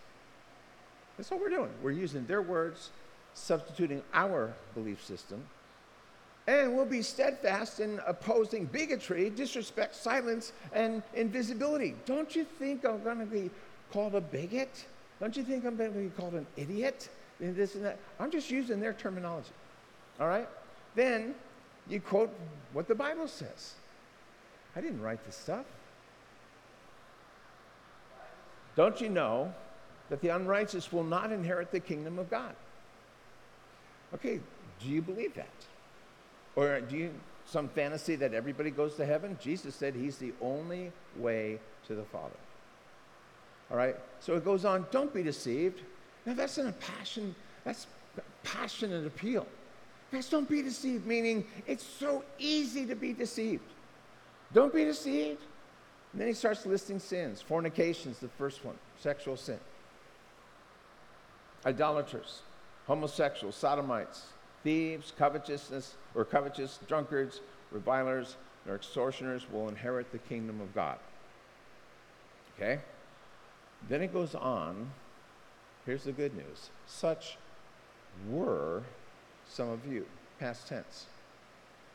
[1.17, 1.69] That's what we're doing.
[1.83, 2.91] We're using their words,
[3.33, 5.43] substituting our belief system.
[6.47, 11.95] And we'll be steadfast in opposing bigotry, disrespect, silence, and invisibility.
[12.05, 13.49] Don't you think I'm going to be
[13.91, 14.85] called a bigot?
[15.19, 17.09] Don't you think I'm going to be called an idiot?
[17.41, 17.99] This and that.
[18.17, 19.51] I'm just using their terminology.
[20.21, 20.47] All right?
[20.97, 21.35] Then
[21.87, 22.33] you quote
[22.73, 23.75] what the Bible says.
[24.75, 25.65] I didn't write this stuff.
[28.75, 29.53] Don't you know
[30.09, 32.55] that the unrighteous will not inherit the kingdom of God?
[34.15, 34.39] Okay,
[34.81, 35.53] do you believe that?
[36.55, 37.11] Or do you
[37.45, 39.37] some fantasy that everybody goes to heaven?
[39.39, 42.35] Jesus said he's the only way to the Father.
[43.69, 43.95] All right?
[44.19, 45.81] So it goes on, don't be deceived.
[46.25, 47.85] Now that's an passion, that's
[48.43, 49.45] passionate appeal.
[50.11, 53.63] Guys, don't be deceived, meaning it's so easy to be deceived.
[54.53, 55.41] Don't be deceived.
[56.13, 57.41] And then he starts listing sins.
[57.41, 59.59] Fornication is the first one, sexual sin.
[61.65, 62.41] Idolaters,
[62.85, 64.27] homosexuals, sodomites,
[64.63, 67.41] thieves, covetousness, or covetous, drunkards,
[67.71, 70.97] revilers, or extortioners will inherit the kingdom of God.
[72.55, 72.79] Okay?
[73.89, 74.91] Then it goes on.
[75.85, 76.69] Here's the good news.
[76.85, 77.37] Such
[78.29, 78.83] were
[79.49, 80.05] some of you,
[80.39, 81.05] past tense.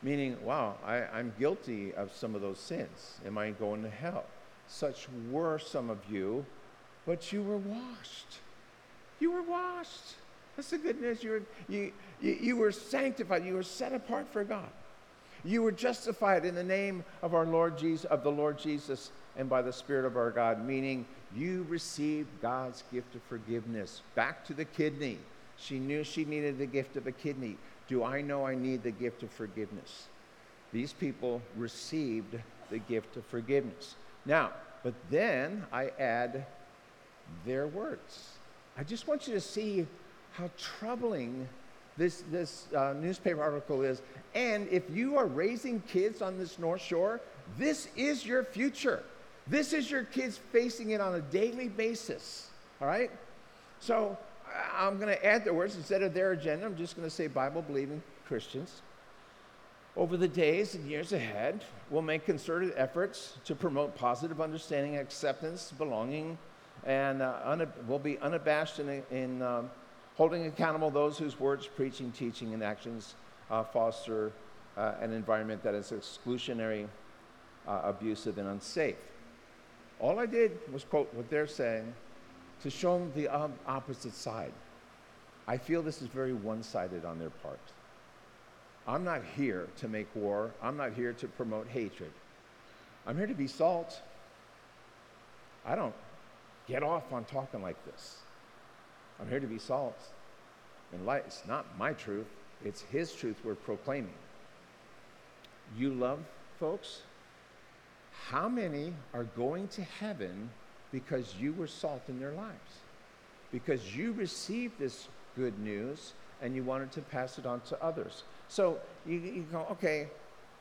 [0.01, 3.15] Meaning, wow, I, I'm guilty of some of those sins.
[3.25, 4.25] Am I going to hell?
[4.67, 6.45] Such were some of you,
[7.05, 8.39] but you were washed.
[9.19, 10.15] You were washed.
[10.55, 11.23] That's the good news.
[11.23, 13.45] You were, you, you, you were sanctified.
[13.45, 14.69] You were set apart for God.
[15.45, 19.49] You were justified in the name of our Lord Jesus, of the Lord Jesus, and
[19.49, 24.53] by the Spirit of our God, meaning you received God's gift of forgiveness back to
[24.53, 25.17] the kidney.
[25.63, 27.57] She knew she needed the gift of a kidney.
[27.87, 30.07] Do I know I need the gift of forgiveness?
[30.71, 32.37] These people received
[32.69, 33.95] the gift of forgiveness.
[34.25, 34.51] Now,
[34.83, 36.45] but then I add
[37.45, 38.29] their words.
[38.77, 39.85] I just want you to see
[40.33, 41.47] how troubling
[41.95, 44.01] this, this uh, newspaper article is.
[44.33, 47.21] And if you are raising kids on this North Shore,
[47.57, 49.03] this is your future.
[49.47, 52.49] This is your kids facing it on a daily basis.
[52.81, 53.11] All right?
[53.79, 54.17] So
[54.75, 56.65] I'm going to add the words instead of their agenda.
[56.65, 58.81] I'm just going to say Bible believing Christians.
[59.95, 65.71] Over the days and years ahead, we'll make concerted efforts to promote positive understanding, acceptance,
[65.77, 66.37] belonging,
[66.85, 69.69] and uh, we'll be unabashed in, in um,
[70.15, 73.13] holding accountable those whose words, preaching, teaching, and actions
[73.51, 74.31] uh, foster
[74.77, 76.87] uh, an environment that is exclusionary,
[77.67, 78.95] uh, abusive, and unsafe.
[79.99, 81.93] All I did was quote what they're saying
[82.63, 84.53] to show them the um, opposite side.
[85.47, 87.59] I feel this is very one sided on their part.
[88.87, 92.11] I'm not here to make war, I'm not here to promote hatred.
[93.05, 94.01] I'm here to be salt.
[95.65, 95.95] I don't
[96.67, 98.17] get off on talking like this.
[99.19, 99.97] I'm here to be salt
[100.91, 101.23] and light.
[101.25, 102.27] It's not my truth,
[102.63, 104.13] it's His truth we're proclaiming.
[105.77, 106.19] You love
[106.59, 107.01] folks?
[108.27, 110.49] How many are going to heaven
[110.91, 112.79] because you were salt in their lives?
[113.51, 118.23] Because you received this good news and you wanted to pass it on to others.
[118.49, 120.07] So you, you go, okay,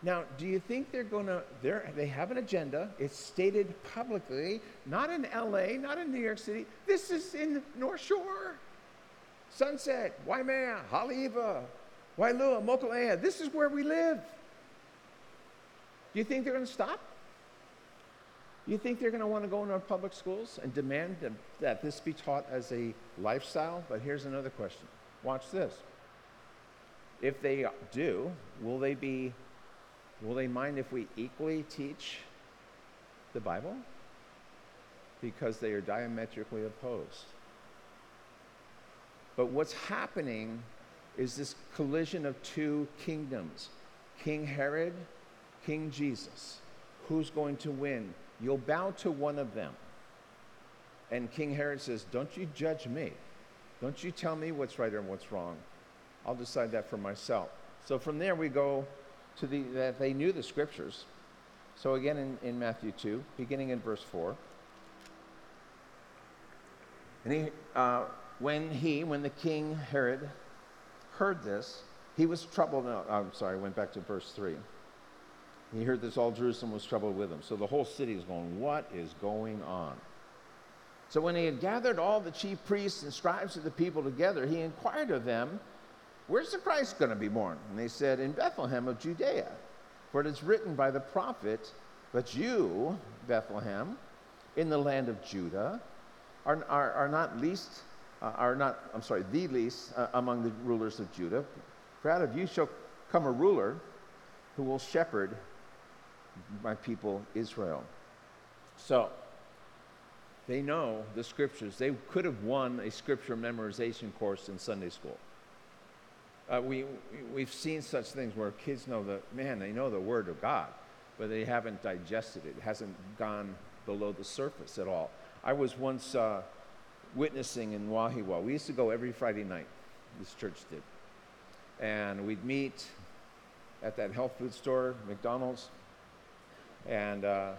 [0.03, 5.11] now do you think they're going to, they have an agenda, it's stated publicly, not
[5.11, 8.55] in LA, not in New York City, this is in North Shore.
[9.51, 11.63] Sunset, Waimea, Haleiwa,
[12.19, 14.19] Waialua, Mokuleia, this is where we live.
[16.13, 17.01] Do you think they're going to stop?
[18.66, 21.33] You think they're going to want to go into our public schools and demand that,
[21.61, 23.83] that this be taught as a lifestyle?
[23.88, 24.87] But here's another question.
[25.25, 25.75] Watch this.
[27.20, 29.33] If they do, will they be
[30.22, 32.18] will they mind if we equally teach
[33.33, 33.77] the Bible?
[35.20, 37.25] Because they are diametrically opposed.
[39.37, 40.62] But what's happening
[41.16, 43.68] is this collision of two kingdoms
[44.22, 44.94] King Herod,
[45.66, 46.59] King Jesus.
[47.09, 48.14] Who's going to win?
[48.43, 49.73] You'll bow to one of them.
[51.11, 53.13] And King Herod says, Don't you judge me.
[53.81, 55.57] Don't you tell me what's right and what's wrong.
[56.27, 57.49] I'll decide that for myself.
[57.85, 58.87] So from there we go
[59.39, 61.05] to the that they knew the scriptures.
[61.77, 64.37] So again in, in Matthew 2, beginning in verse 4.
[67.25, 68.05] And he, uh,
[68.39, 70.29] when he, when the king Herod
[71.13, 71.83] heard this,
[72.17, 72.85] he was troubled.
[72.87, 74.55] No, I'm sorry, I went back to verse 3.
[75.75, 77.41] He heard this, all Jerusalem was troubled with him.
[77.43, 79.97] So the whole city is going, What is going on?
[81.09, 84.47] So when he had gathered all the chief priests and scribes of the people together,
[84.47, 85.61] he inquired of them,
[86.29, 87.59] Where's the Christ going to be born?
[87.71, 89.49] And they said, In Bethlehem of Judea.
[90.11, 91.73] For it is written by the prophet,
[92.13, 93.97] But you, Bethlehem,
[94.57, 95.81] in the land of Judah,
[96.45, 97.81] are, are, are not least,
[98.21, 101.45] uh, are not, I'm sorry, the least uh, among the rulers of Judah.
[102.03, 102.69] For out of you shall
[103.11, 103.77] come a ruler
[104.57, 105.37] who will shepherd
[106.62, 107.83] my people Israel.
[108.77, 109.11] So,
[110.49, 111.77] they know the scriptures.
[111.77, 115.16] They could have won a scripture memorization course in Sunday school.
[116.51, 116.85] Uh, we,
[117.33, 120.66] we've seen such things where kids know the, man, they know the Word of God,
[121.18, 122.55] but they haven't digested it.
[122.59, 123.55] It hasn't gone
[123.87, 125.11] below the surface at all.
[125.45, 126.42] I was once uh,
[127.14, 128.42] witnessing in Wahiawa.
[128.42, 129.66] We used to go every Friday night,
[130.18, 130.83] this church did.
[131.81, 132.87] And we'd meet
[133.83, 135.68] at that health food store, McDonald's,
[136.88, 137.53] and uh,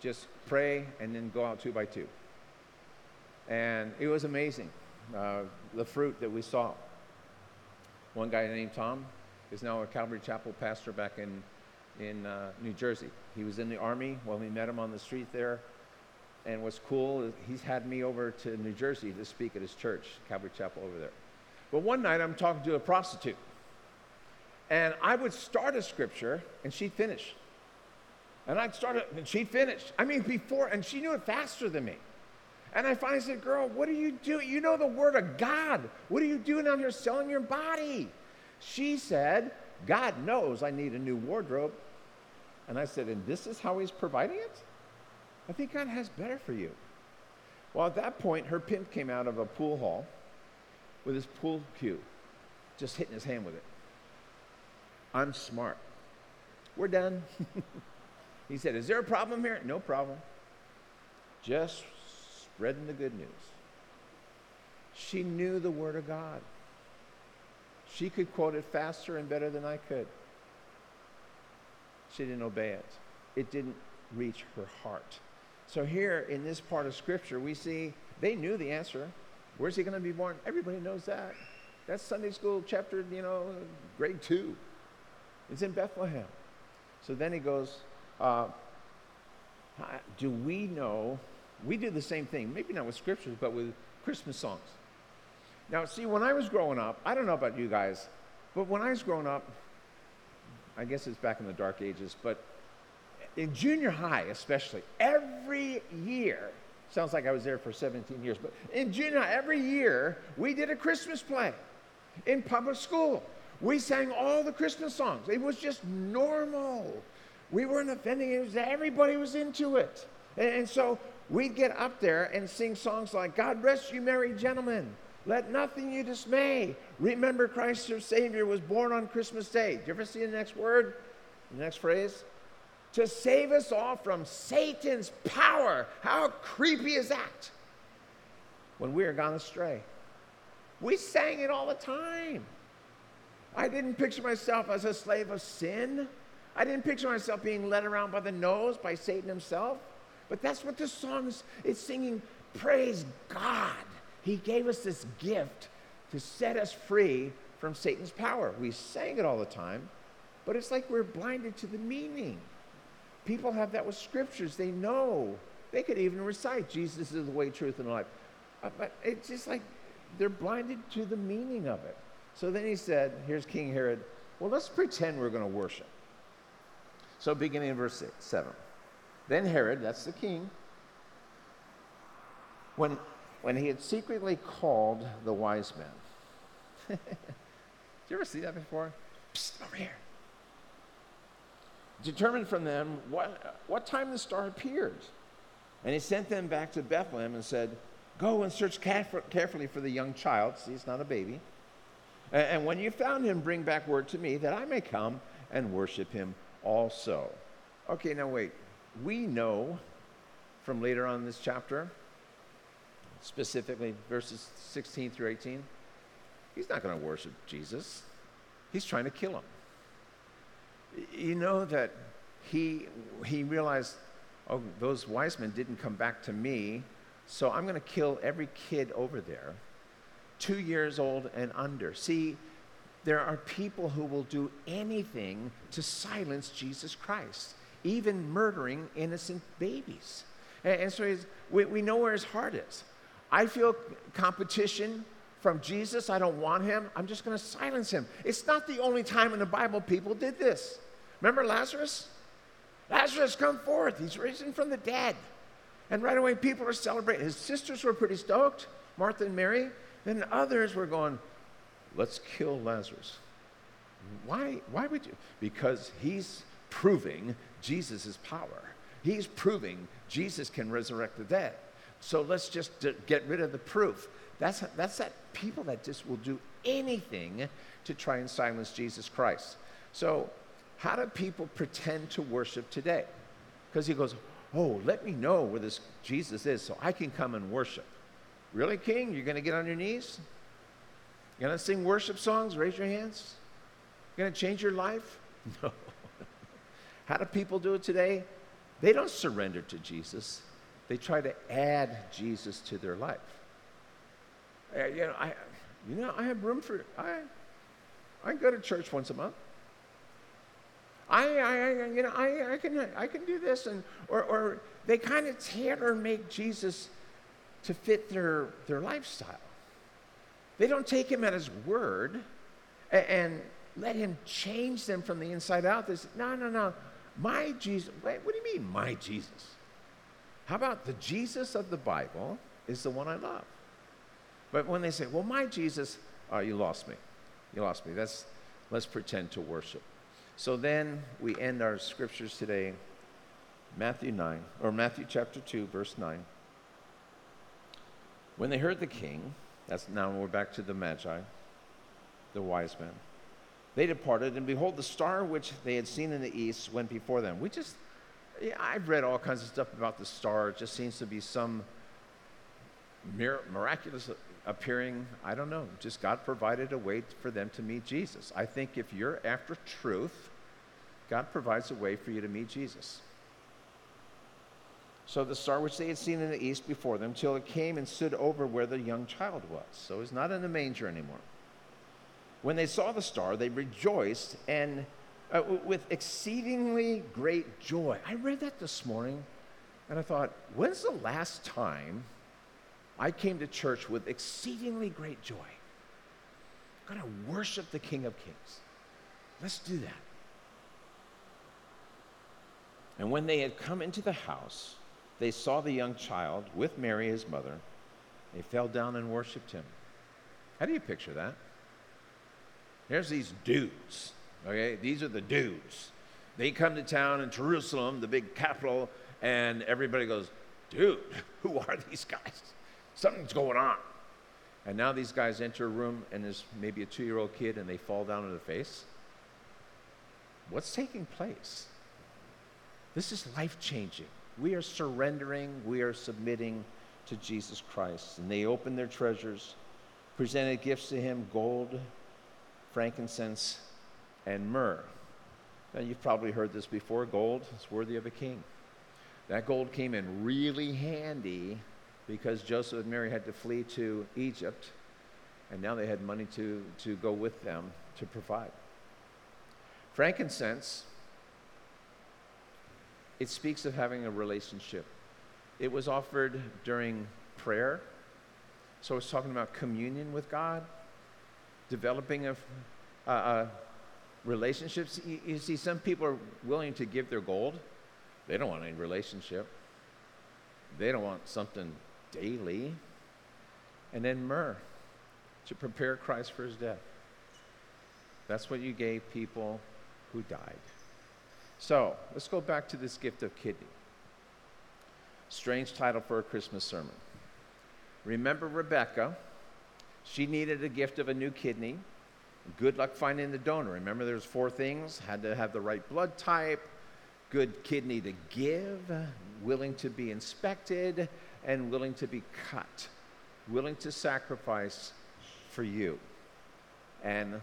[0.00, 2.06] just pray and then go out two by two.
[3.48, 4.70] And it was amazing,
[5.16, 5.42] uh,
[5.74, 6.72] the fruit that we saw.
[8.14, 9.04] One guy named Tom
[9.50, 11.42] is now a Calvary Chapel pastor back in,
[12.00, 13.10] in uh, New Jersey.
[13.34, 15.60] He was in the Army when we met him on the street there.
[16.44, 19.74] And what's cool is he's had me over to New Jersey to speak at his
[19.74, 21.12] church, Calvary Chapel over there.
[21.70, 23.36] But one night I'm talking to a prostitute.
[24.68, 27.34] And I would start a scripture and she'd finish.
[28.46, 29.92] And I'd start it and she'd finish.
[29.98, 31.96] I mean, before, and she knew it faster than me.
[32.74, 34.48] And I finally said, Girl, what are you doing?
[34.48, 35.88] You know the word of God.
[36.08, 38.08] What are you doing out here selling your body?
[38.60, 39.52] She said,
[39.86, 41.72] God knows I need a new wardrobe.
[42.68, 44.62] And I said, And this is how he's providing it?
[45.48, 46.70] I think God has better for you.
[47.74, 50.06] Well, at that point, her pimp came out of a pool hall
[51.04, 52.00] with his pool cue,
[52.78, 53.62] just hitting his hand with it.
[55.14, 55.76] I'm smart.
[56.76, 57.22] We're done.
[58.52, 59.62] he said, Is there a problem here?
[59.64, 60.18] No problem.
[61.42, 61.84] Just
[62.38, 63.28] spreading the good news.
[64.94, 66.42] She knew the Word of God.
[67.90, 70.06] She could quote it faster and better than I could.
[72.14, 72.84] She didn't obey it,
[73.36, 73.74] it didn't
[74.14, 75.18] reach her heart.
[75.66, 79.10] So, here in this part of Scripture, we see they knew the answer.
[79.56, 80.36] Where's he going to be born?
[80.46, 81.34] Everybody knows that.
[81.86, 83.46] That's Sunday school chapter, you know,
[83.96, 84.54] grade two.
[85.50, 86.26] It's in Bethlehem.
[87.06, 87.78] So then he goes,
[88.22, 88.46] uh,
[90.18, 91.18] Do we know?
[91.66, 94.60] We do the same thing, maybe not with scriptures, but with Christmas songs.
[95.70, 98.08] Now, see, when I was growing up, I don't know about you guys,
[98.54, 99.44] but when I was growing up,
[100.76, 102.42] I guess it's back in the dark ages, but
[103.36, 106.50] in junior high especially, every year,
[106.90, 110.54] sounds like I was there for 17 years, but in junior high, every year, we
[110.54, 111.52] did a Christmas play
[112.26, 113.22] in public school.
[113.60, 115.28] We sang all the Christmas songs.
[115.28, 117.02] It was just normal.
[117.52, 118.44] We weren't offending it.
[118.44, 120.06] was Everybody was into it.
[120.36, 120.98] And, and so
[121.30, 124.88] we'd get up there and sing songs like, God rest you, merry gentlemen.
[125.26, 126.74] Let nothing you dismay.
[126.98, 129.76] Remember Christ your Savior was born on Christmas Day.
[129.76, 130.94] Do you ever see the next word?
[131.52, 132.24] The next phrase?
[132.94, 135.86] To save us all from Satan's power.
[136.00, 137.50] How creepy is that?
[138.78, 139.82] When we are gone astray.
[140.80, 142.44] We sang it all the time.
[143.54, 146.08] I didn't picture myself as a slave of sin.
[146.54, 149.78] I didn't picture myself being led around by the nose by Satan himself.
[150.28, 151.44] But that's what this song is.
[151.64, 152.22] It's singing,
[152.54, 153.72] Praise God.
[154.22, 155.68] He gave us this gift
[156.10, 158.54] to set us free from Satan's power.
[158.60, 159.88] We sang it all the time,
[160.44, 162.38] but it's like we're blinded to the meaning.
[163.24, 164.56] People have that with scriptures.
[164.56, 165.34] They know.
[165.70, 168.06] They could even recite, Jesus is the way, truth, and life.
[168.62, 169.62] Uh, but it's just like
[170.18, 171.96] they're blinded to the meaning of it.
[172.34, 174.00] So then he said, here's King Herod,
[174.38, 175.86] well, let's pretend we're going to worship.
[177.22, 178.50] So beginning in verse six, 7.
[179.28, 180.50] Then Herod, that's the king,
[182.74, 182.98] when,
[183.42, 186.98] when he had secretly called the wise men.
[186.98, 186.98] Did
[188.10, 188.92] you ever see that before?
[189.34, 189.94] Psst, over here.
[192.02, 194.98] Determined from them what, what time the star appeared.
[195.84, 197.70] And he sent them back to Bethlehem and said,
[198.18, 200.58] Go and search carefully for the young child.
[200.58, 201.40] See, it's not a baby
[202.32, 205.72] and when you found him, bring back word to me that I may come and
[205.72, 207.30] worship him also.
[207.88, 208.52] Okay, now wait.
[209.04, 209.78] We know
[210.64, 211.90] from later on in this chapter,
[213.20, 215.62] specifically verses 16 through 18,
[216.54, 218.02] he's not going to worship Jesus.
[218.72, 219.42] He's trying to kill him.
[221.16, 221.92] You know that
[222.42, 222.86] he,
[223.24, 223.94] he realized,
[224.50, 226.82] oh, those wise men didn't come back to me,
[227.26, 229.54] so I'm going to kill every kid over there
[230.42, 231.94] two years old and under.
[231.94, 232.36] See,
[233.04, 240.24] there are people who will do anything to silence Jesus Christ, even murdering innocent babies.
[240.64, 241.16] And, and so
[241.50, 242.84] we, we know where his heart is.
[243.30, 243.74] I feel
[244.14, 245.04] competition
[245.40, 246.08] from Jesus.
[246.10, 246.90] I don't want him.
[246.94, 248.06] I'm just going to silence him.
[248.24, 250.78] It's not the only time in the Bible people did this.
[251.20, 252.08] Remember Lazarus?
[252.90, 253.98] Lazarus, come forth.
[253.98, 255.16] He's risen from the dead.
[255.90, 257.24] And right away, people are celebrating.
[257.24, 258.66] His sisters were pretty stoked,
[258.96, 259.68] Martha and Mary.
[260.04, 261.18] Then others were going,
[261.96, 263.18] let's kill Lazarus.
[264.26, 265.16] Why, why would you?
[265.40, 268.62] Because he's proving Jesus' power.
[269.02, 271.54] He's proving Jesus can resurrect the dead.
[272.00, 274.08] So let's just d- get rid of the proof.
[274.38, 277.48] That's, that's that people that just will do anything
[277.84, 279.56] to try and silence Jesus Christ.
[279.92, 280.30] So,
[280.78, 283.04] how do people pretend to worship today?
[283.70, 284.16] Because he goes,
[284.54, 287.86] Oh, let me know where this Jesus is so I can come and worship.
[288.52, 289.14] Really, King?
[289.14, 290.18] You're going to get on your knees?
[291.50, 292.56] To sing worship songs?
[292.56, 293.34] Raise your hands.
[294.16, 295.18] Going to change your life?
[295.60, 295.72] No.
[297.06, 298.22] How do people do it today?
[298.80, 300.40] They don't surrender to Jesus.
[300.86, 303.18] They try to add Jesus to their life.
[304.76, 305.32] Uh, you know, I,
[305.88, 307.22] you know, I have room for I.
[308.24, 309.34] I go to church once a month.
[311.10, 313.66] I, I, you know, I, I, can, I can do this.
[313.66, 316.88] And, or, or they kind of tailor make Jesus
[317.64, 319.40] to fit their, their lifestyle.
[320.58, 322.20] They don't take him at his word
[322.90, 323.40] and, and
[323.76, 325.86] let him change them from the inside out.
[325.86, 326.74] They say, no, no, no.
[327.18, 329.56] My Jesus, wait, what do you mean, my Jesus?
[330.46, 333.44] How about the Jesus of the Bible is the one I love?
[334.50, 335.98] But when they say, well, my Jesus,
[336.30, 336.94] oh, you lost me.
[337.54, 337.94] You lost me.
[337.94, 338.26] That's,
[338.70, 339.82] let's pretend to worship.
[340.36, 342.72] So then we end our scriptures today,
[343.76, 346.24] Matthew 9, or Matthew chapter 2, verse 9.
[348.36, 349.34] When they heard the king,
[349.68, 351.20] that's now we're back to the Magi,
[352.34, 352.90] the wise men.
[353.74, 357.20] They departed, and behold, the star which they had seen in the east went before
[357.20, 357.40] them.
[357.40, 357.74] We just,
[358.40, 360.50] yeah, I've read all kinds of stuff about the star.
[360.50, 361.64] It just seems to be some
[363.52, 364.10] miraculous
[364.46, 365.06] appearing.
[365.24, 365.66] I don't know.
[365.80, 368.32] Just God provided a way for them to meet Jesus.
[368.36, 370.28] I think if you're after truth,
[371.08, 373.00] God provides a way for you to meet Jesus.
[375.12, 377.76] So the star which they had seen in the east before them, till it came
[377.76, 379.66] and stood over where the young child was.
[379.72, 381.20] So he's not in the manger anymore.
[382.40, 384.86] When they saw the star, they rejoiced and
[385.30, 387.98] uh, with exceedingly great joy.
[388.06, 389.22] I read that this morning
[389.90, 392.04] and I thought, when's the last time
[392.98, 395.34] I came to church with exceedingly great joy?
[396.88, 398.60] I'm going to worship the King of Kings.
[399.42, 399.92] Let's do that.
[402.98, 404.76] And when they had come into the house,
[405.18, 407.54] they saw the young child with Mary, his mother.
[408.34, 409.64] They fell down and worshiped him.
[410.58, 411.34] How do you picture that?
[412.88, 414.12] Here's these dudes,
[414.46, 414.76] okay?
[414.76, 415.90] These are the dudes.
[416.36, 418.88] They come to town in Jerusalem, the big capital,
[419.20, 420.30] and everybody goes,
[420.70, 420.98] dude,
[421.42, 422.42] who are these guys?
[422.94, 423.76] Something's going on.
[424.66, 427.58] And now these guys enter a room, and there's maybe a two year old kid,
[427.58, 428.84] and they fall down on the face.
[430.50, 431.66] What's taking place?
[432.94, 434.06] This is life changing.
[434.38, 436.64] We are surrendering, we are submitting
[437.06, 438.18] to Jesus Christ.
[438.18, 439.54] And they opened their treasures,
[440.16, 441.78] presented gifts to him gold,
[442.72, 443.60] frankincense,
[444.26, 444.80] and myrrh.
[445.74, 448.42] Now, you've probably heard this before gold is worthy of a king.
[449.28, 451.58] That gold came in really handy
[452.06, 454.70] because Joseph and Mary had to flee to Egypt,
[455.50, 458.50] and now they had money to, to go with them to provide.
[459.94, 460.84] Frankincense,
[463.22, 464.84] it speaks of having a relationship.
[465.60, 467.06] It was offered during
[467.36, 467.80] prayer,
[468.80, 470.64] so it's talking about communion with God
[471.70, 472.36] developing a,
[473.06, 473.46] uh,
[474.24, 475.00] relationships.
[475.06, 477.54] You, you see, some people are willing to give their gold.
[478.26, 479.46] They don't want any relationship.
[480.76, 481.70] They don't want something
[482.10, 482.74] daily.
[483.92, 484.56] And then myrrh
[485.46, 486.82] to prepare Christ for his death.
[488.26, 489.60] That's what you gave people
[490.12, 490.58] who died.
[491.62, 493.68] So let's go back to this gift of kidney.
[495.28, 496.90] Strange title for a Christmas sermon.
[498.04, 499.16] Remember Rebecca
[500.04, 501.78] she needed a gift of a new kidney.
[502.56, 503.70] Good luck finding the donor.
[503.70, 506.66] Remember, there's four things: had to have the right blood type,
[507.30, 508.80] good kidney to give,
[509.40, 511.08] willing to be inspected,
[511.44, 512.88] and willing to be cut,
[513.48, 514.90] willing to sacrifice
[515.48, 516.00] for you.
[517.04, 517.40] And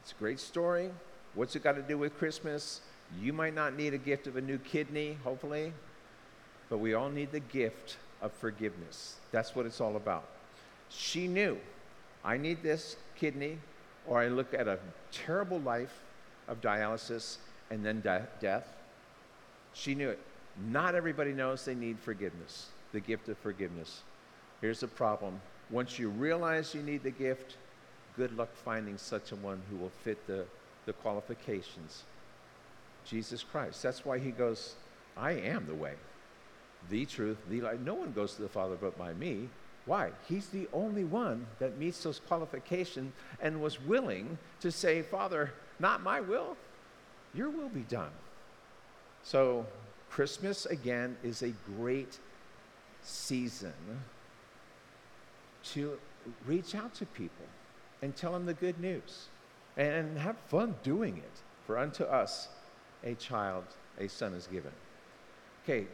[0.00, 0.90] it's a great story.
[1.34, 2.82] What's it got to do with Christmas?
[3.20, 5.72] You might not need a gift of a new kidney, hopefully,
[6.68, 9.16] but we all need the gift of forgiveness.
[9.32, 10.24] That's what it's all about.
[10.88, 11.58] She knew
[12.24, 13.58] I need this kidney,
[14.06, 14.78] or I look at a
[15.12, 16.00] terrible life
[16.48, 17.36] of dialysis
[17.70, 18.66] and then de- death.
[19.74, 20.18] She knew it.
[20.70, 24.02] Not everybody knows they need forgiveness, the gift of forgiveness.
[24.60, 25.40] Here's the problem
[25.70, 27.56] once you realize you need the gift,
[28.16, 30.44] good luck finding such a one who will fit the,
[30.86, 32.04] the qualifications.
[33.06, 33.82] Jesus Christ.
[33.82, 34.74] That's why he goes,
[35.16, 35.94] I am the way,
[36.90, 37.80] the truth, the life.
[37.80, 39.48] No one goes to the Father but by me.
[39.86, 40.10] Why?
[40.28, 46.02] He's the only one that meets those qualifications and was willing to say, Father, not
[46.02, 46.56] my will,
[47.34, 48.10] your will be done.
[49.22, 49.66] So,
[50.10, 52.18] Christmas again is a great
[53.02, 53.74] season
[55.72, 55.98] to
[56.46, 57.46] reach out to people
[58.02, 59.26] and tell them the good news
[59.76, 61.42] and have fun doing it.
[61.66, 62.48] For unto us
[63.04, 63.64] a child,
[63.98, 64.72] a son is given.
[65.64, 65.86] Okay,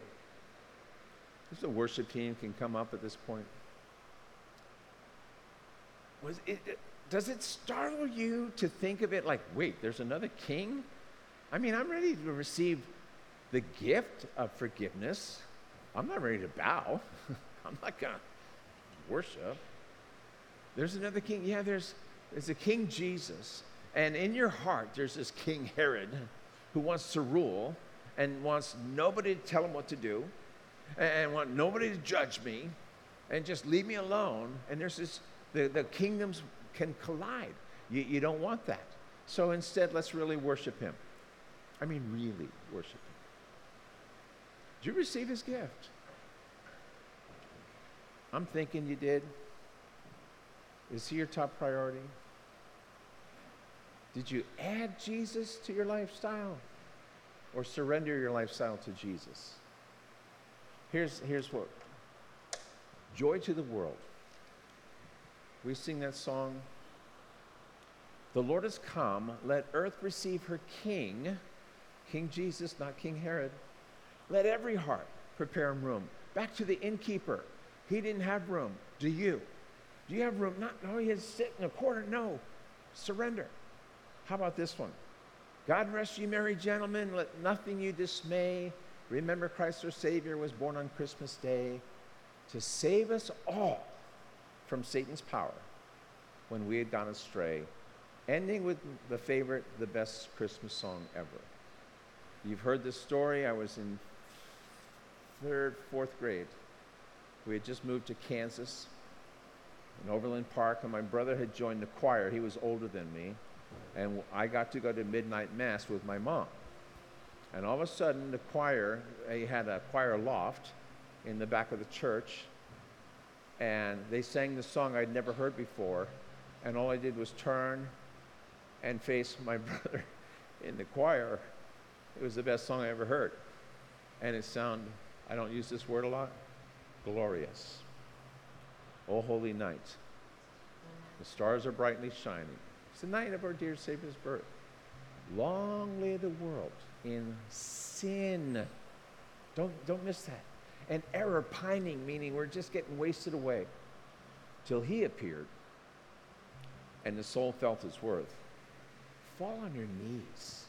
[1.51, 3.45] if the worship team can come up at this point
[6.23, 6.79] was it,
[7.11, 10.85] does it startle you to think of it like, wait, there's another king?
[11.51, 12.81] I mean, I'm ready to receive
[13.51, 15.41] the gift of forgiveness.
[15.95, 17.01] I'm not ready to bow.
[17.67, 19.57] I'm not going to worship.
[20.75, 21.43] There's another king.
[21.45, 21.95] Yeah, there's,
[22.33, 23.63] there's a King Jesus.
[23.95, 26.09] And in your heart, there's this King Herod
[26.75, 27.77] who wants to rule
[28.17, 30.25] and wants nobody to tell him what to do
[30.99, 32.69] and want nobody to judge me
[33.31, 34.55] and just leave me alone.
[34.71, 35.21] And there's this,
[35.53, 36.43] the, the kingdoms
[36.75, 37.55] can collide.
[37.91, 38.85] You, you don't want that.
[39.27, 40.95] So instead, let's really worship him.
[41.81, 42.99] I mean, really worship him.
[44.81, 45.89] Did you receive his gift?
[48.33, 49.23] I'm thinking you did.
[50.93, 52.01] Is he your top priority?
[54.15, 56.59] Did you add Jesus to your lifestyle
[57.55, 59.55] or surrender your lifestyle to Jesus?
[60.91, 61.69] Here's, here's what
[63.15, 63.97] Joy to the world.
[65.65, 66.61] We sing that song.
[68.35, 69.33] The Lord has come.
[69.45, 71.39] Let earth receive her King,
[72.11, 73.51] King Jesus, not King Herod.
[74.31, 75.07] Let every heart
[75.37, 76.09] prepare him room.
[76.35, 77.45] Back to the innkeeper.
[77.89, 78.73] He didn't have room.
[78.99, 79.41] Do you?
[80.09, 80.55] Do you have room?
[80.59, 82.05] Not, no, he has sit in a corner.
[82.09, 82.41] No.
[82.95, 83.47] Surrender.
[84.27, 84.93] How about this one?
[85.67, 87.15] God rest you, merry gentlemen.
[87.15, 88.73] Let nothing you dismay.
[89.11, 91.81] Remember, Christ our Savior was born on Christmas Day
[92.51, 93.85] to save us all
[94.67, 95.53] from Satan's power
[96.49, 97.63] when we had gone astray,
[98.29, 101.27] ending with the favorite, the best Christmas song ever.
[102.45, 103.47] You've heard this story.
[103.47, 103.99] I was in
[105.43, 106.47] third, fourth grade.
[107.47, 108.87] We had just moved to Kansas
[110.05, 112.31] in Overland Park, and my brother had joined the choir.
[112.31, 113.35] He was older than me,
[113.97, 116.47] and I got to go to midnight mass with my mom.
[117.55, 120.71] And all of a sudden, the choir, they had a choir loft
[121.27, 122.45] in the back of the church,
[123.61, 126.09] and they sang the song I'd never heard before,
[126.65, 127.89] and all I did was turn
[128.83, 130.05] and face my brother
[130.65, 131.39] in the choir.
[132.19, 133.33] It was the best song I ever heard.
[134.21, 134.87] And it sounded,
[135.29, 136.31] I don't use this word a lot,
[137.05, 137.79] glorious.
[139.09, 139.97] O holy night.
[141.19, 142.59] The stars are brightly shining.
[143.03, 144.45] The night of our dear Savior's birth.
[145.37, 146.73] Long lay the world
[147.05, 148.67] in sin.
[149.55, 150.43] Don't, don't miss that.
[150.89, 153.67] And error pining, meaning we're just getting wasted away.
[154.67, 155.47] Till he appeared
[157.05, 158.33] and the soul felt its worth.
[159.39, 160.67] Fall on your knees